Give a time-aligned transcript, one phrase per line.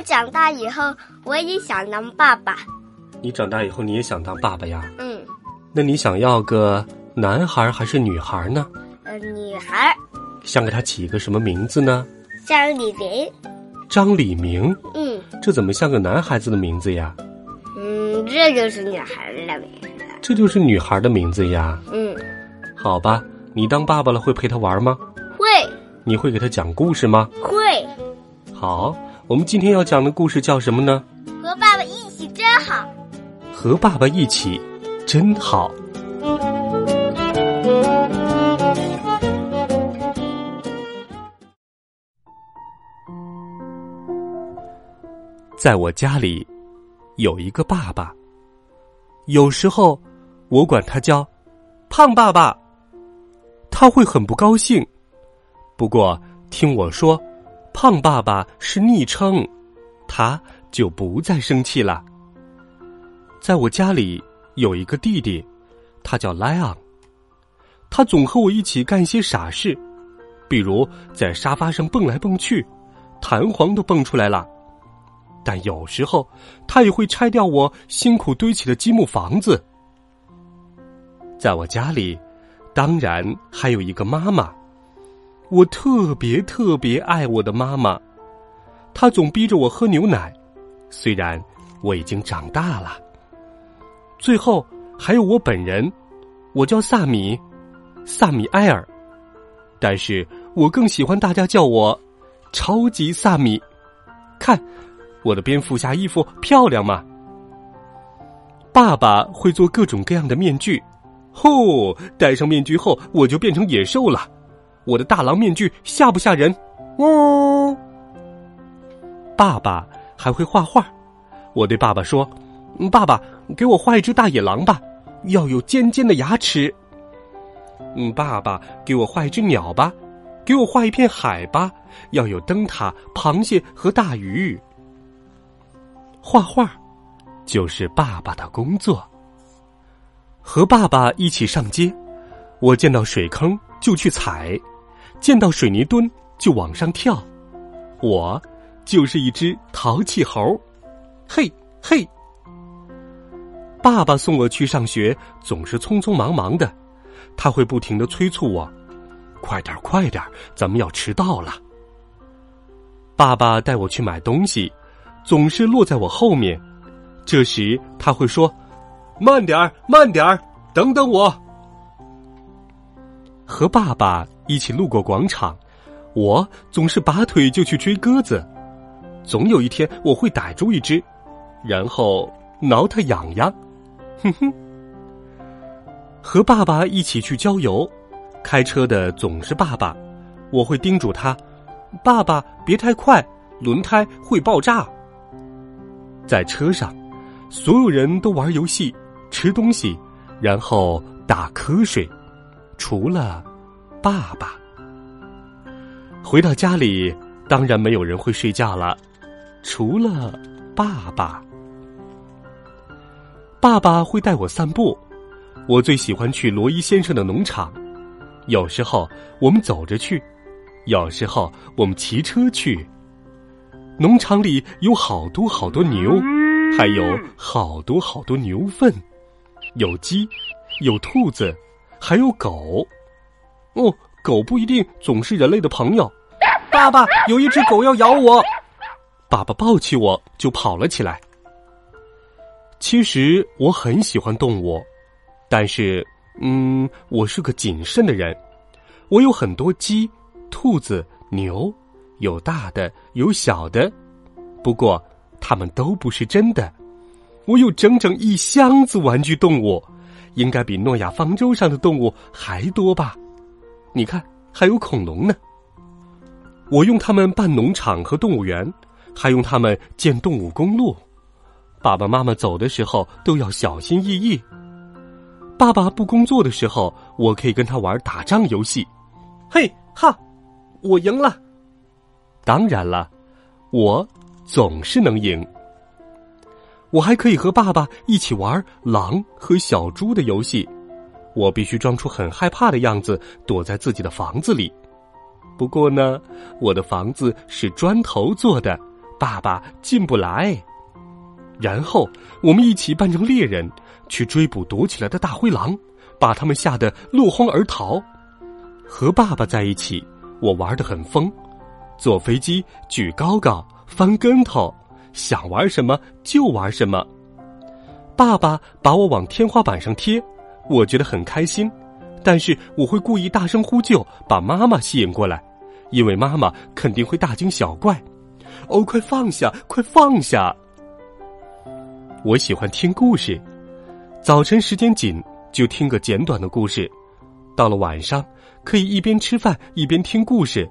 [0.00, 0.82] 我长大以后，
[1.24, 2.56] 我也想当爸爸。
[3.20, 4.90] 你长大以后，你也想当爸爸呀？
[4.96, 5.20] 嗯，
[5.74, 8.66] 那你想要个男孩还是女孩呢？
[9.04, 9.94] 呃，女孩
[10.42, 12.06] 想给他起一个什么名字呢？
[12.46, 13.30] 张李明。
[13.90, 17.14] 张李明，嗯这怎么像个男孩子的名字呀？
[17.76, 19.88] 嗯，这就是女孩的名字。
[20.22, 21.78] 这就是女孩的名字呀。
[21.92, 22.16] 嗯，
[22.74, 23.22] 好吧，
[23.52, 24.96] 你当爸爸了会陪他玩吗？
[25.36, 25.46] 会
[26.04, 27.28] 你会给他讲故事吗？
[27.42, 27.86] 会
[28.54, 28.96] 好，
[29.30, 31.04] 我们今天要讲的故事叫什么呢？
[31.40, 32.84] 和爸爸一起真好。
[33.54, 34.60] 和爸爸一起，
[35.06, 35.70] 真好。
[45.56, 46.44] 在我家里，
[47.14, 48.12] 有一个爸爸。
[49.26, 49.96] 有时候，
[50.48, 51.24] 我管他叫
[51.88, 52.58] “胖爸爸”，
[53.70, 54.84] 他会很不高兴。
[55.76, 56.20] 不过，
[56.50, 57.16] 听我说，
[57.72, 59.46] 胖爸爸是昵称，
[60.06, 60.40] 他
[60.70, 62.04] 就不再生气了。
[63.40, 64.22] 在我家里
[64.56, 65.44] 有一个弟弟，
[66.02, 66.76] 他叫莱昂。
[67.88, 69.76] 他总和我一起干一些傻事，
[70.48, 72.64] 比如在沙发上蹦来蹦去，
[73.20, 74.46] 弹簧都蹦出来了。
[75.42, 76.28] 但有时候，
[76.68, 79.64] 他也会拆掉我辛苦堆起的积木房子。
[81.38, 82.18] 在我家里，
[82.74, 84.52] 当然还有一个妈妈。
[85.50, 88.00] 我特别特别爱我的妈妈，
[88.94, 90.32] 她总逼着我喝牛奶，
[90.90, 91.42] 虽然
[91.82, 92.98] 我已经长大了。
[94.18, 94.64] 最后
[94.96, 95.90] 还有我本人，
[96.52, 97.38] 我叫萨米，
[98.04, 98.86] 萨米埃尔，
[99.80, 101.98] 但是我更喜欢大家叫我
[102.52, 103.60] 超级萨米。
[104.38, 104.58] 看，
[105.24, 107.04] 我的蝙蝠侠衣服漂亮吗？
[108.72, 110.80] 爸爸会做各种各样的面具，
[111.32, 111.92] 吼！
[112.16, 114.28] 戴上面具后，我就变成野兽了。
[114.90, 116.52] 我的大狼面具吓不吓人？
[116.98, 117.76] 哦！
[119.36, 119.86] 爸爸
[120.16, 120.84] 还会画画，
[121.52, 122.28] 我对爸爸说
[122.90, 123.22] ：“爸爸，
[123.56, 124.80] 给我画一只大野狼吧，
[125.26, 126.74] 要有尖尖的牙齿。”
[127.94, 129.92] 嗯，爸爸，给我画一只鸟吧，
[130.44, 131.70] 给我画一片海吧，
[132.10, 134.60] 要有灯塔、螃蟹和大鱼。
[136.20, 136.68] 画画
[137.46, 139.08] 就是爸爸的工作。
[140.42, 141.94] 和爸爸一起上街，
[142.58, 144.58] 我见到水坑就去踩，
[145.20, 147.22] 见到水泥墩就往上跳。
[148.02, 148.40] 我
[148.84, 150.58] 就是一只淘气猴，
[151.28, 152.08] 嘿嘿。
[153.82, 156.70] 爸爸送我去上学，总是匆匆忙忙的，
[157.36, 158.70] 他会不停的催促我
[159.40, 160.22] ：“快点，快点，
[160.54, 161.54] 咱们要迟到了。”
[163.16, 164.70] 爸爸带我去买东西，
[165.24, 166.60] 总是落在我后面，
[167.24, 168.52] 这时他会说
[169.20, 170.38] ：“慢点儿，慢点儿，
[170.74, 171.34] 等等我。”
[173.46, 175.56] 和爸爸一起路过广场，
[176.12, 178.44] 我总是拔腿就去追鸽子，
[179.22, 181.00] 总有一天我会逮住一只，
[181.64, 182.28] 然后
[182.60, 183.54] 挠它痒痒，
[184.20, 184.52] 哼哼。
[186.20, 187.88] 和爸爸一起去郊游，
[188.42, 189.96] 开车的总是爸爸，
[190.50, 191.36] 我会叮嘱他
[192.02, 193.24] ：“爸爸别太快，
[193.60, 194.84] 轮胎会爆炸。”
[196.26, 196.92] 在车上，
[197.50, 198.92] 所有人都玩游戏、
[199.30, 199.96] 吃东西，
[200.40, 202.10] 然后打瞌睡。
[202.76, 203.44] 除了
[204.02, 204.54] 爸爸，
[206.24, 207.14] 回到家里，
[207.46, 208.96] 当然没有人会睡觉了，
[209.62, 210.32] 除了
[210.74, 211.44] 爸爸。
[213.60, 214.96] 爸爸会带我散步，
[215.68, 217.70] 我最喜欢去罗伊先生的农场。
[218.46, 219.06] 有时候
[219.38, 220.22] 我们走着去，
[220.86, 222.86] 有时候我们骑车去。
[223.98, 226.18] 农场里有好多好多牛，
[226.78, 228.90] 还有好多好多牛粪，
[229.74, 230.26] 有鸡，
[230.80, 231.54] 有兔子。
[232.02, 232.82] 还有狗，
[233.74, 236.10] 哦，狗不一定总是人类的朋友。
[236.70, 238.42] 爸爸，有一只狗要咬我！
[239.28, 241.20] 爸爸抱起我就跑了起来。
[242.78, 244.80] 其实我很喜欢动物，
[245.48, 246.06] 但是，
[246.40, 248.36] 嗯，我是个谨慎的人。
[249.08, 250.10] 我有很多鸡、
[250.50, 251.72] 兔子、牛，
[252.18, 253.90] 有大的，有小的，
[254.62, 255.02] 不过
[255.40, 256.72] 它们都不是真的。
[257.44, 259.82] 我有整整一箱子玩具动物。
[260.34, 263.16] 应该比诺亚方舟上的动物还多吧？
[263.92, 264.22] 你看，
[264.52, 265.34] 还有恐龙呢。
[266.70, 268.72] 我用它们办农场和动物园，
[269.14, 270.96] 还用它们建动物公路。
[271.82, 274.40] 爸爸妈妈走的时候都要小心翼翼。
[275.58, 278.86] 爸爸不工作的时候，我可以跟他玩打仗游戏。
[279.50, 280.16] 嘿哈，
[280.82, 281.36] 我赢了！
[282.44, 283.10] 当然了，
[283.72, 284.06] 我
[284.46, 285.46] 总是能赢。
[286.90, 290.68] 我还可以和爸爸一起玩狼和小猪的游戏。
[291.34, 294.72] 我必须装出很害怕的样子，躲在自己的房子里。
[295.58, 296.20] 不过呢，
[296.60, 298.78] 我的房子是砖头做的，
[299.18, 300.56] 爸爸进不来。
[301.60, 302.08] 然后
[302.42, 303.70] 我们一起扮成猎人，
[304.08, 305.76] 去追捕躲起来的大灰狼，
[306.18, 308.02] 把他们吓得落荒而逃。
[308.88, 310.02] 和爸爸在一起，
[310.40, 311.30] 我玩的很疯，
[311.98, 314.74] 坐飞机、举高高、翻跟头，
[315.12, 317.06] 想玩什么就玩什么。
[318.16, 320.22] 爸爸把我往天花板上贴，
[320.70, 321.68] 我觉得很开心，
[322.22, 325.42] 但是我会故意大声呼救，把妈妈吸引过来，
[325.90, 328.00] 因为妈妈肯定会大惊小怪。
[328.68, 330.54] 哦，快放下，快放下！
[332.24, 333.40] 我喜欢听故事，
[334.22, 335.20] 早晨时间紧
[335.50, 336.88] 就听个简短的故事，
[337.56, 338.24] 到了晚上
[338.62, 340.70] 可以一边吃饭一边听故事。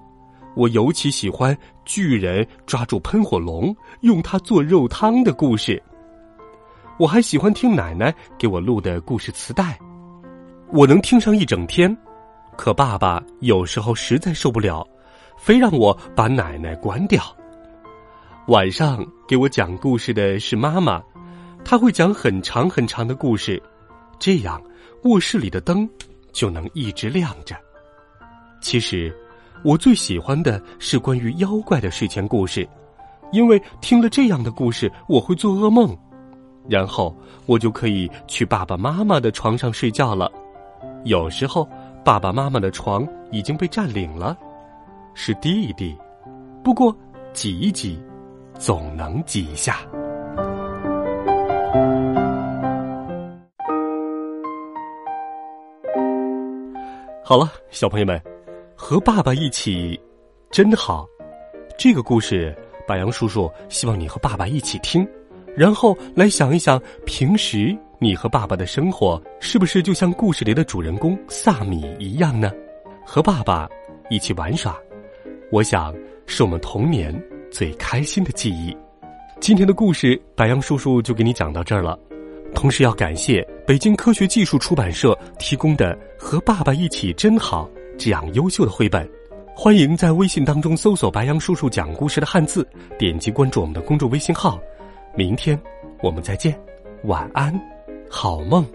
[0.56, 5.82] 我尤其喜欢巨人抓住喷火龙用它做肉汤的故事。
[6.98, 9.80] 我还喜欢听奶奶给我录的故事磁带，
[10.72, 11.96] 我能听上一整天。
[12.56, 14.86] 可爸爸有时候实在受不了，
[15.38, 17.24] 非让我把奶奶关掉。
[18.48, 21.02] 晚上给我讲故事的是妈妈。
[21.66, 23.62] 他会讲很长很长的故事，
[24.18, 24.62] 这样
[25.04, 25.88] 卧室里的灯
[26.32, 27.56] 就能一直亮着。
[28.62, 29.14] 其实，
[29.64, 32.68] 我最喜欢的是关于妖怪的睡前故事，
[33.32, 35.96] 因为听了这样的故事，我会做噩梦，
[36.70, 40.32] 然后我就可以去爸爸妈妈的床上睡觉了。
[41.04, 41.68] 有时候，
[42.04, 44.38] 爸爸妈妈的床已经被占领了，
[45.14, 45.98] 是弟弟，
[46.64, 46.96] 不过
[47.34, 48.02] 挤一挤，
[48.58, 49.78] 总能挤一下。
[57.24, 58.22] 好了，小朋友们，
[58.76, 60.00] 和爸爸一起
[60.52, 61.08] 真好。
[61.78, 62.54] 这个故事，
[62.88, 65.08] 白杨叔叔希望你和爸爸一起听，
[65.56, 72.50] 然后来想一想，平时你和爸爸的生活是不是就像故事里的主人公萨米一样呢？
[73.06, 73.68] 和爸爸
[74.10, 74.74] 一起玩耍，
[75.52, 75.94] 我想
[76.26, 77.14] 是我们童年
[77.52, 78.76] 最开心的记忆。
[79.42, 82.00] 今天的故事，白杨叔叔就给你讲到这儿了。
[82.56, 89.06] 同时要感谢北京科学技术出版社提供的《和爸爸一起真好》这样优秀的绘本，
[89.54, 92.66] 欢迎在微信当中搜索“白杨叔叔讲故事”的汉字，
[92.98, 94.58] 点击关注我们的公众微信号。
[95.14, 95.60] 明天
[96.02, 96.58] 我们再见，
[97.04, 97.54] 晚安，
[98.10, 98.66] 好梦。